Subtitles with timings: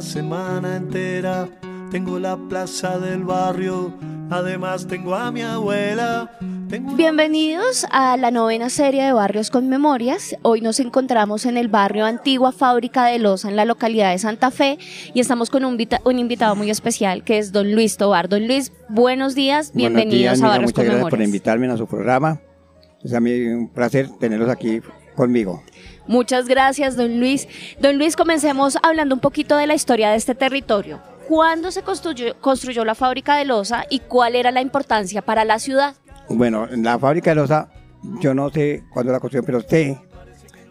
[0.00, 1.46] Una semana entera,
[1.90, 3.92] tengo la plaza del barrio,
[4.30, 6.30] además tengo a mi abuela.
[6.70, 10.34] Tengo Bienvenidos a la novena serie de Barrios con Memorias.
[10.40, 14.50] Hoy nos encontramos en el barrio Antigua Fábrica de Loza, en la localidad de Santa
[14.50, 14.78] Fe,
[15.12, 18.30] y estamos con un, vita- un invitado muy especial, que es don Luis Tobar.
[18.30, 21.28] Don Luis, buenos días, bienvenidos Buenos días, a Barrios muchas con gracias por Memorias.
[21.28, 22.40] invitarme a su programa.
[23.04, 24.80] Es a mí un placer tenerlos aquí
[25.14, 25.62] conmigo.
[26.10, 27.46] Muchas gracias, don Luis.
[27.78, 30.98] Don Luis, comencemos hablando un poquito de la historia de este territorio.
[31.28, 35.60] ¿Cuándo se construyó, construyó la fábrica de Loza y cuál era la importancia para la
[35.60, 35.94] ciudad?
[36.28, 37.68] Bueno, en la fábrica de loza,
[38.20, 39.98] yo no sé cuándo la construyeron, pero sé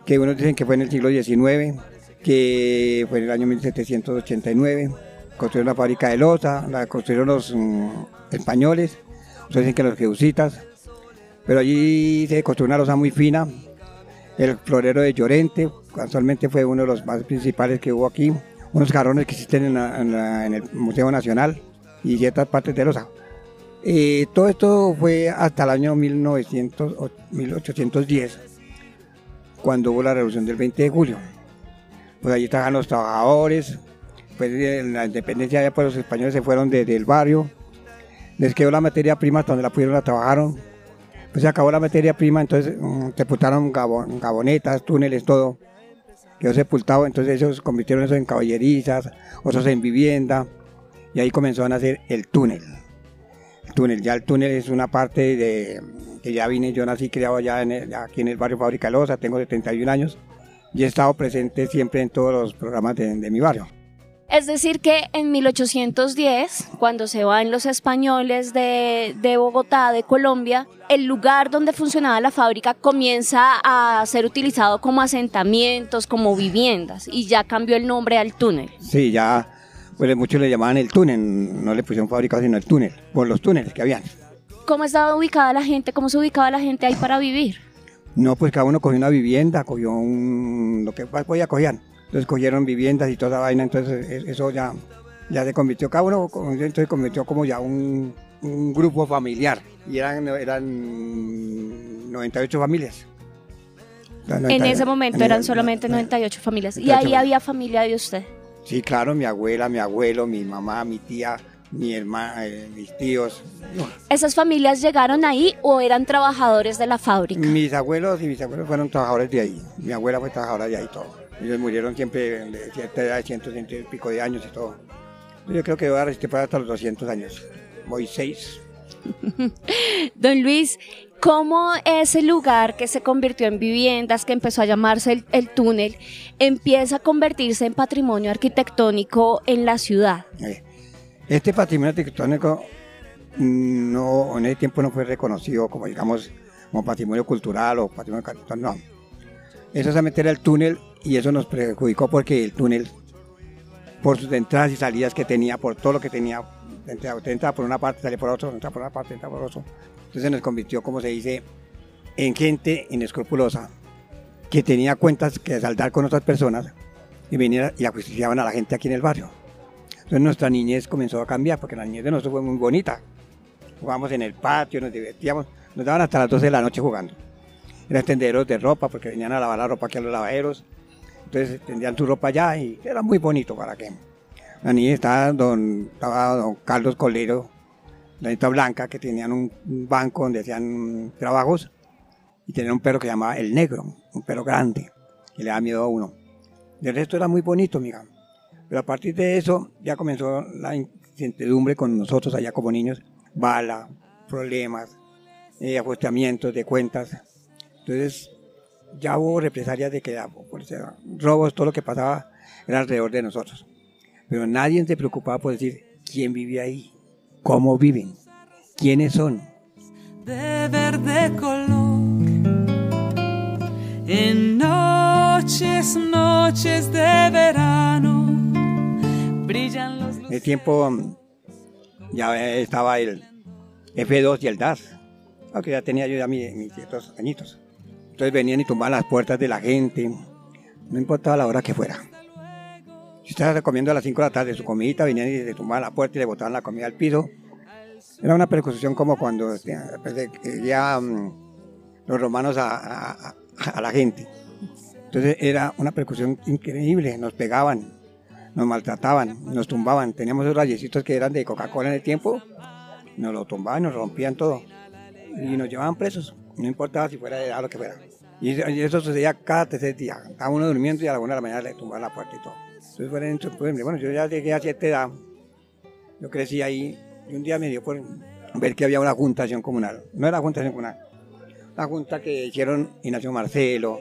[0.05, 1.79] que unos dicen que fue en el siglo XIX,
[2.21, 4.89] que fue en el año 1789.
[5.37, 7.89] Construyeron la fábrica de loza, la construyeron los mm,
[8.31, 8.97] españoles,
[9.47, 10.59] dicen que los jesuitas,
[11.45, 13.47] pero allí se construyó una loza muy fina.
[14.39, 18.31] El florero de Llorente, casualmente fue uno de los más principales que hubo aquí.
[18.71, 21.61] Unos jarrones que existen en, el Museo Nacional
[22.03, 23.07] y ciertas partes de loza.
[23.83, 28.39] Eh, todo esto fue hasta el año 1900, o 1810,
[29.61, 31.17] cuando hubo la revolución del 20 de julio.
[32.21, 33.77] Pues allí estaban los trabajadores,
[34.37, 37.49] pues en la independencia ya pues los españoles se fueron de- del barrio,
[38.37, 40.55] les quedó la materia prima hasta donde la pudieron, la trabajaron.
[41.31, 45.57] Pues se acabó la materia prima, entonces mm, sepultaron gabo- gabonetas, túneles, todo.
[46.39, 49.09] Quedó sepultado, entonces ellos convirtieron eso en caballerizas,
[49.43, 50.47] otros en vivienda,
[51.13, 52.61] y ahí comenzó a nacer el túnel
[53.75, 54.01] túnel.
[54.01, 55.79] Ya el túnel es una parte de
[56.23, 57.59] que ya vine, yo nací criado allá
[58.03, 60.17] aquí en el barrio Fábrica de Loza, tengo 71 años
[60.73, 63.67] y he estado presente siempre en todos los programas de mi barrio.
[64.31, 70.67] Es decir, que en 1810, cuando se van los españoles de, de Bogotá, de Colombia,
[70.87, 77.25] el lugar donde funcionaba la fábrica comienza a ser utilizado como asentamientos, como viviendas, y
[77.25, 78.69] ya cambió el nombre al túnel.
[78.79, 79.47] Sí, ya
[79.97, 83.41] pues muchos le llamaban el túnel, no le pusieron fábrica sino el túnel, por los
[83.41, 84.03] túneles que habían.
[84.67, 85.91] ¿Cómo estaba ubicada la gente?
[85.91, 87.57] ¿Cómo se ubicaba la gente ahí para vivir?
[88.15, 91.81] No, pues cada uno cogió una vivienda, cogió un, lo que podía cogían.
[92.09, 94.73] Entonces cogieron viviendas y toda esa vaina, entonces e- eso ya,
[95.29, 99.61] ya se convirtió, cada uno entonces se convirtió como ya un, un grupo familiar.
[99.87, 103.05] Y eran, eran 98 familias.
[104.27, 106.77] En 90 ese momento en eran el- solamente eh, 98 familias.
[106.77, 108.23] Y 98 ahí había familia de usted.
[108.65, 111.37] Sí, claro, mi abuela, mi abuelo, mi mamá, mi tía,
[111.71, 112.43] mi hermana,
[112.75, 113.41] mis tíos.
[114.09, 117.39] ¿Esas familias llegaron ahí o eran trabajadores de la fábrica?
[117.39, 119.61] Mis abuelos y mis abuelos fueron trabajadores de ahí.
[119.77, 121.18] Mi abuela fue trabajadora de ahí todo.
[121.41, 124.75] Ellos murieron siempre de cierta edad, de ciento, ciento y pico de años y todo.
[125.47, 127.45] Yo creo que voy a resistir hasta los 200 años.
[127.87, 128.59] Voy seis.
[130.15, 130.77] Don Luis,
[131.21, 135.95] ¿cómo ese lugar que se convirtió en viviendas, que empezó a llamarse el, el túnel,
[136.39, 140.25] empieza a convertirse en patrimonio arquitectónico en la ciudad?
[140.39, 140.61] Eh,
[141.27, 142.63] Este patrimonio arquitectónico
[143.37, 146.31] mm, no, en ese tiempo no fue reconocido como, digamos,
[146.71, 148.67] como patrimonio cultural o patrimonio arquitectónico.
[148.73, 148.98] No.
[149.73, 152.89] Eso solamente era el túnel y eso nos perjudicó porque el túnel,
[154.01, 156.41] por sus entradas y salidas que tenía, por todo lo que tenía,
[156.87, 159.63] entraba por una parte, salía por otra, entraba por una parte, entraba por otra.
[160.07, 161.43] Entonces nos convirtió, como se dice,
[162.17, 163.69] en gente inescrupulosa,
[164.49, 166.73] que tenía cuentas que saldar con otras personas
[167.29, 169.29] y venían y ajusticiaban a la gente aquí en el barrio.
[169.91, 172.99] Entonces nuestra niñez comenzó a cambiar, porque la niñez de nosotros fue muy bonita.
[173.79, 175.45] Jugábamos en el patio, nos divertíamos,
[175.75, 177.13] nos daban hasta las 12 de la noche jugando.
[177.89, 180.63] Eran tenderos de ropa, porque venían a lavar la ropa aquí a los lavaderos.
[181.25, 183.91] Entonces tendían su ropa allá y era muy bonito para que.
[184.61, 187.49] La niña estaba don, estaba don Carlos Colero,
[188.19, 191.71] la niña Blanca, que tenían un, banco donde hacían trabajos
[192.45, 194.91] y tenían un perro que llamaba El Negro, un perro grande,
[195.33, 196.13] que le daba miedo a uno.
[196.81, 198.03] El resto era muy bonito, mira.
[198.67, 203.01] Pero a partir de eso ya comenzó la incertidumbre con nosotros allá como niños,
[203.33, 203.89] bala,
[204.27, 204.97] problemas,
[205.59, 207.17] eh, ajustamientos de cuentas.
[207.79, 208.29] Entonces
[208.99, 210.17] ya hubo represalias de que
[210.49, 212.29] policía, robos, todo lo que pasaba
[212.67, 213.65] era alrededor de nosotros.
[214.29, 216.91] Pero nadie se preocupaba por decir quién vivía ahí.
[217.43, 218.13] cómo viven,
[218.77, 219.41] quiénes son.
[220.25, 221.99] de verde color.
[224.07, 228.25] En noches, noches de verano,
[229.45, 231.17] brillan los En el tiempo
[232.11, 233.23] ya estaba el
[233.95, 234.95] F2 y el DAS,
[235.53, 237.59] aunque ya tenía yo ya mi- mis ciertos añitos.
[238.19, 240.11] Entonces venían y tumbaban las puertas de la gente,
[240.89, 242.01] no importaba la hora que fuera.
[243.23, 245.83] Si estaba comiendo a las 5 de la tarde su comidita, venían y le tumbaban
[245.83, 247.29] la puerta y le botaban la comida al piso.
[248.21, 249.73] Era una persecución como cuando este,
[250.65, 254.27] ya los romanos a, a- la gente.
[255.05, 257.93] Entonces era una persecución increíble, nos pegaban,
[258.53, 260.11] nos maltrataban, nos tumbaban.
[260.11, 262.41] Teníamos esos rayecitos que eran de Coca-Cola en el tiempo,
[263.15, 264.61] nos lo tumbaban, nos rompían todo
[265.41, 267.95] y nos llevaban presos, no importaba si fuera o lo que fuera.
[268.41, 268.51] Y
[268.81, 270.17] eso, sucedía cada tercer día.
[270.29, 272.41] Estaba uno durmiendo y a la una de la mañana le tumbaban la puerta y
[272.41, 272.53] todo.
[272.75, 275.09] Entonces, fuera dentro, pues, bueno, yo ya llegué a cierta edad,
[276.19, 276.97] yo crecí ahí
[277.29, 278.01] y un día me dio por
[278.55, 280.03] ver que había una juntación comunal.
[280.13, 280.97] No era juntación comunal,
[281.75, 283.99] la junta que hicieron Ignacio Marcelo,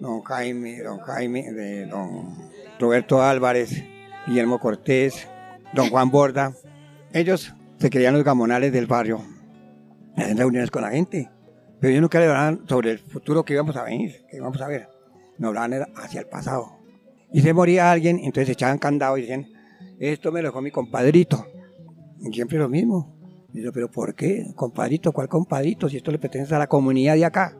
[0.00, 2.34] don Jaime, don Jaime, don
[2.78, 3.84] Roberto Álvarez,
[4.26, 5.28] Guillermo Cortés,
[5.72, 6.54] don Juan Borda.
[7.12, 9.20] Ellos se creían los gamonales del barrio,
[10.16, 11.30] hacían reuniones con la gente,
[11.84, 14.68] pero ellos nunca le hablaban sobre el futuro que íbamos a venir, que íbamos a
[14.68, 14.88] ver.
[15.36, 16.78] No hablaban hacia el pasado.
[17.30, 19.48] Y se moría alguien, entonces echaban candado y decían,
[19.98, 21.46] esto me lo dejó mi compadrito.
[22.20, 23.14] Y siempre lo mismo.
[23.52, 24.46] Y yo, pero ¿por qué?
[24.56, 25.86] Compadrito, ¿cuál compadrito?
[25.90, 27.54] Si esto le pertenece a la comunidad de acá.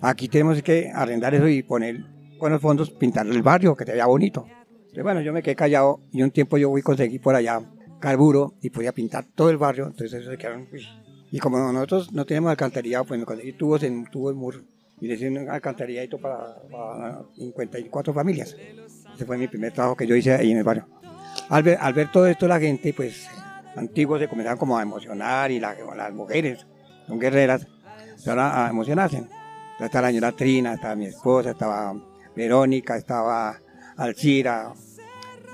[0.00, 2.04] Aquí tenemos que arrendar eso y poner
[2.38, 4.46] con los fondos, pintar el barrio, que se vea bonito.
[4.78, 7.60] Entonces, bueno, yo me quedé callado y un tiempo yo fui a conseguir por allá
[7.98, 9.88] carburo y podía pintar todo el barrio.
[9.88, 10.68] Entonces eso se quedaron.
[10.72, 10.86] uy.
[11.30, 14.60] Y como nosotros no tenemos alcantarillado, pues me conseguí tubos en tubo el muro
[15.00, 18.56] y le hice un alcantarilladito para, para 54 familias.
[19.14, 20.86] Ese fue mi primer trabajo que yo hice ahí en el barrio.
[21.48, 23.28] Al ver, todo esto, la gente, pues,
[23.76, 26.66] antiguos se comenzaban como a emocionar y la- las mujeres,
[27.06, 27.66] son guerreras,
[28.16, 29.18] se van a, a emocionarse.
[29.18, 29.36] Entonces,
[29.86, 31.94] estaba la señora Trina, estaba mi esposa, estaba
[32.34, 33.58] Verónica, estaba
[33.96, 34.72] Alcira,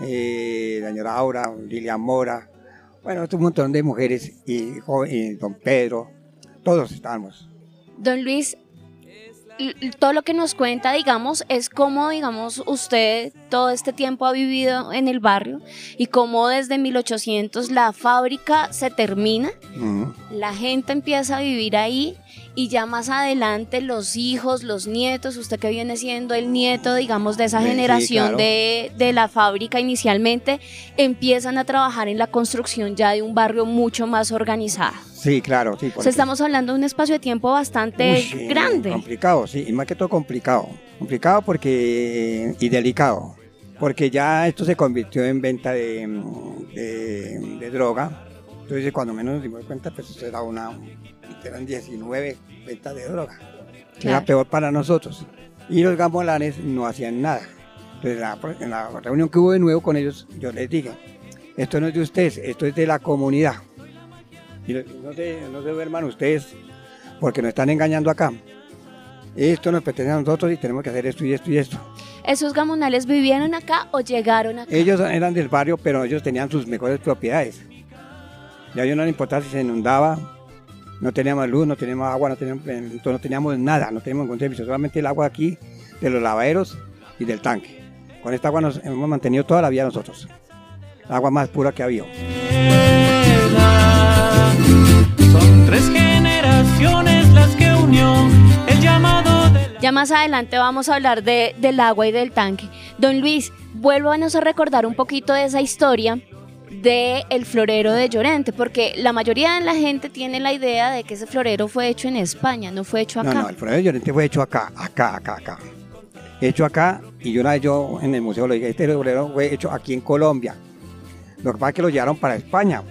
[0.02, 2.48] eh, la señora Aura, Lilian Mora,
[3.02, 4.78] bueno, un montón de mujeres y,
[5.08, 6.10] y don Pedro,
[6.62, 7.49] todos estábamos.
[7.99, 8.56] Don Luis,
[9.99, 14.93] todo lo que nos cuenta, digamos, es cómo, digamos, usted todo este tiempo ha vivido
[14.93, 15.60] en el barrio
[15.99, 20.14] y cómo desde 1800 la fábrica se termina, Ujú.
[20.32, 22.17] La gente empieza a vivir ahí
[22.55, 27.37] y ya más adelante los hijos, los nietos, usted que viene siendo el nieto, digamos,
[27.37, 28.37] de esa Sí, generación claro.
[28.38, 30.61] de, de la fábrica inicialmente,
[30.96, 34.94] empiezan a trabajar en la construcción ya de un barrio mucho más organizado.
[35.14, 35.87] Sí, claro, sí.
[35.87, 38.90] O porque- sea, estamos hablando de un espacio de tiempo bastante Uy, grande.
[38.90, 40.69] Complicado, sí, y más que todo complicado.
[40.99, 43.37] Complicado porque y delicado,
[43.78, 46.06] porque ya esto se convirtió en venta de,
[46.75, 48.26] de, de droga.
[48.72, 50.70] Entonces, cuando menos nos dimos cuenta, pues eso era una,
[51.44, 52.36] eran 19
[52.66, 53.36] ventas de droga.
[53.36, 54.16] Claro.
[54.16, 55.26] Era peor para nosotros.
[55.69, 57.42] Y los gamolanes no hacían nada.
[57.96, 60.90] Entonces, la- en la reunión que hubo de nuevo con ellos, yo les dije,
[61.56, 63.56] esto no es de ustedes, esto es de la comunidad.
[64.66, 66.54] Y no se, no se duerman ustedes
[67.20, 68.32] porque nos están engañando acá.
[69.36, 71.78] Esto nos pertenece a nosotros y tenemos que hacer esto y esto y esto.
[72.26, 74.75] ¿Esos gamonales vivieron acá o llegaron acá?
[74.75, 77.60] Ellos eran del barrio, pero ellos tenían sus mejores propiedades.
[78.74, 80.19] Y a ellos no les importaba si se inundaba,
[81.00, 84.38] no teníamos luz, no teníamos agua, no teníamos, entonces no teníamos nada, no teníamos ningún
[84.38, 85.58] servicio, solamente el agua aquí
[86.00, 86.78] de los lavaderos
[87.18, 87.82] y del tanque.
[88.23, 90.28] Con esta agua nos hemos mantenido toda la vida nosotros.
[91.08, 92.06] La agua más pura que ha habido.
[95.32, 98.28] Son tres generaciones las que unió
[98.68, 99.80] el llamado de la...
[99.80, 102.68] Ya más adelante vamos a hablar de, del agua y del tanque.
[102.99, 106.20] Don Luis, vuélvanos a recordar un poquito de esa historia
[106.81, 111.05] de el florero de Llorente, porque la mayoría de la gente tiene la idea de
[111.05, 113.35] que ese florero fue hecho en España, no fue hecho acá.
[113.35, 115.59] No, no, el florero de Llorente fue hecho acá, acá, acá, acá.
[116.41, 119.52] Hecho acá, y yo una vez yo en el museo lo dije, este florero fue
[119.55, 120.55] hecho aquí en Colombia.
[121.43, 122.83] Lo que pasa es que lo llevaron para España.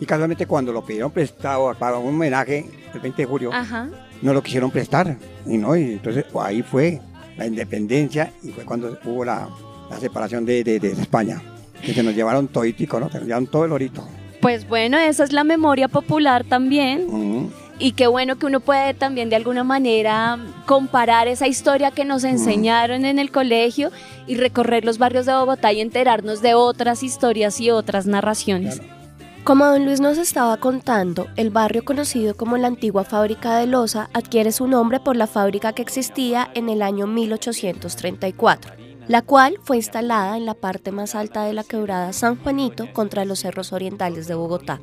[0.00, 3.88] Y casualmente cuando lo pidieron prestado para un homenaje el 20 de julio, Ajá.
[4.22, 5.16] no lo quisieron prestar.
[5.46, 7.00] Y no, y entonces pues, ahí fue
[7.36, 9.48] la independencia y fue cuando hubo la,
[9.90, 11.40] la separación de, de- de España.
[11.84, 13.10] Que se nos llevaron toditico, ¿no?
[13.10, 14.06] Se nos llevaron todo el orito.
[14.40, 17.50] Pues bueno, esa es la memoria popular también.
[17.78, 22.22] Y qué bueno que uno puede también de alguna manera comparar esa historia que nos
[22.24, 23.90] enseñaron en el colegio
[24.26, 28.78] y recorrer los barrios de Bogotá y enterarnos de otras historias y otras narraciones.
[28.78, 28.94] Claro.
[29.44, 34.08] Como don Luis nos estaba contando, el barrio conocido como la antigua fábrica de loza
[34.14, 38.72] adquiere su nombre por la fábrica que existía en el año 1834.
[39.08, 43.24] La cual fue instalada en la parte más alta de la quebrada San Juanito contra
[43.24, 44.80] los cerros orientales de Bogotá.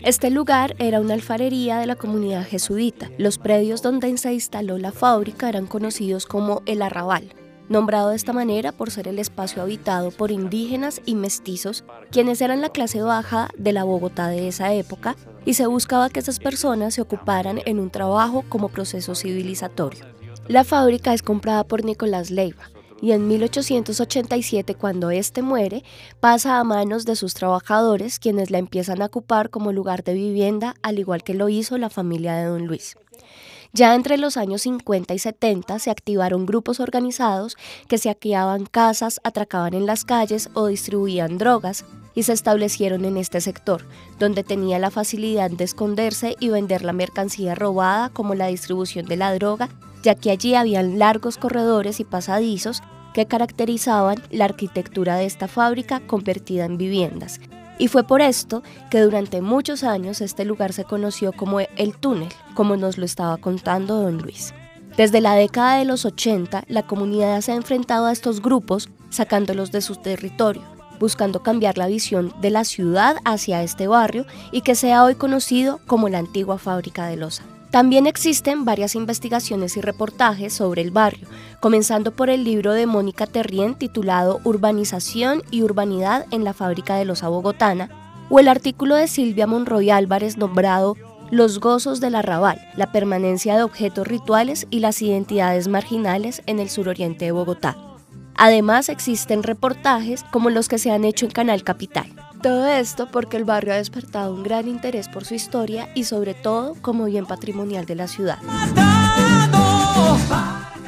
[0.00, 3.10] Este lugar era una alfarería de la comunidad jesuita.
[3.18, 7.34] Los predios donde se instaló la fábrica eran conocidos como el Arrabal,
[7.68, 12.60] nombrado de esta manera por ser el espacio habitado por indígenas y mestizos, quienes eran
[12.60, 16.94] la clase baja de la Bogotá de esa época, y se buscaba que esas personas
[16.94, 20.04] se ocuparan en un trabajo como proceso civilizatorio.
[20.48, 22.70] La fábrica es comprada por Nicolás Leiva,
[23.00, 25.84] y en 1887, cuando éste muere,
[26.20, 30.74] pasa a manos de sus trabajadores, quienes la empiezan a ocupar como lugar de vivienda,
[30.82, 32.96] al igual que lo hizo la familia de don Luis.
[33.72, 39.74] Ya entre los años 50 y 70 se activaron grupos organizados que saqueaban casas, atracaban
[39.74, 43.86] en las calles o distribuían drogas y se establecieron en este sector,
[44.18, 49.16] donde tenía la facilidad de esconderse y vender la mercancía robada como la distribución de
[49.16, 49.68] la droga,
[50.02, 52.82] ya que allí habían largos corredores y pasadizos
[53.14, 57.40] que caracterizaban la arquitectura de esta fábrica convertida en viviendas,
[57.80, 62.28] y fue por esto que durante muchos años este lugar se conoció como el túnel,
[62.54, 64.52] como nos lo estaba contando don Luis.
[64.98, 69.72] Desde la década de los 80, la comunidad se ha enfrentado a estos grupos sacándolos
[69.72, 70.62] de su territorio,
[70.98, 75.80] buscando cambiar la visión de la ciudad hacia este barrio y que sea hoy conocido
[75.86, 77.44] como la antigua fábrica de losa.
[77.70, 81.28] También existen varias investigaciones y reportajes sobre el barrio,
[81.60, 87.04] comenzando por el libro de Mónica Terrien titulado Urbanización y Urbanidad en la fábrica de
[87.04, 87.88] losa bogotana,
[88.28, 90.96] o el artículo de Silvia Monroy Álvarez nombrado
[91.30, 96.70] Los gozos del arrabal, la permanencia de objetos rituales y las identidades marginales en el
[96.70, 97.76] suroriente de Bogotá.
[98.34, 102.29] Además existen reportajes como los que se han hecho en Canal Capital.
[102.42, 106.32] Todo esto porque el barrio ha despertado un gran interés por su historia y sobre
[106.32, 108.38] todo como bien patrimonial de la ciudad.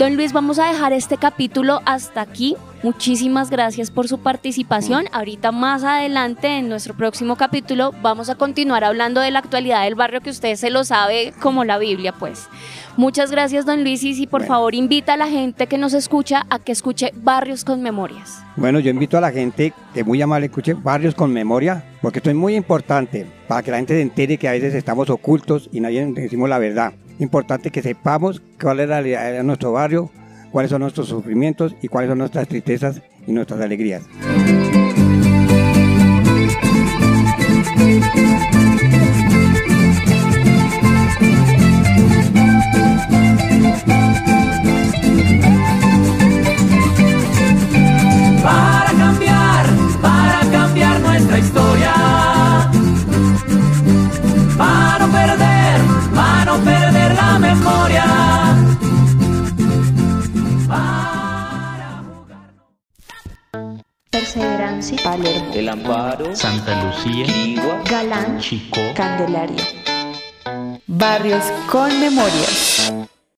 [0.03, 2.57] Don Luis, vamos a dejar este capítulo hasta aquí.
[2.83, 5.05] Muchísimas gracias por su participación.
[5.13, 9.95] Ahorita más adelante en nuestro próximo capítulo vamos a continuar hablando de la actualidad del
[9.95, 12.49] barrio que usted se lo sabe como la Biblia, pues.
[12.97, 16.47] Muchas gracias, don Luis, y si por favor invita a la gente que nos escucha
[16.51, 18.43] a que escuche Barrios con Memorias.
[18.57, 22.29] Bueno, yo invito a la gente que muy amable escuche Barrios con Memoria, porque esto
[22.29, 25.79] es muy importante para que la gente se entere que a veces estamos ocultos y
[25.79, 26.93] nadie decimos la verdad.
[27.23, 30.11] Importante que sepamos cuál es la realidad de nuestro barrio,
[30.51, 34.03] cuáles son nuestros sufrimientos y cuáles son nuestras tristezas y nuestras alegrías.
[69.17, 69.63] Candelaria.
[70.87, 73.12] Barrios con memorias.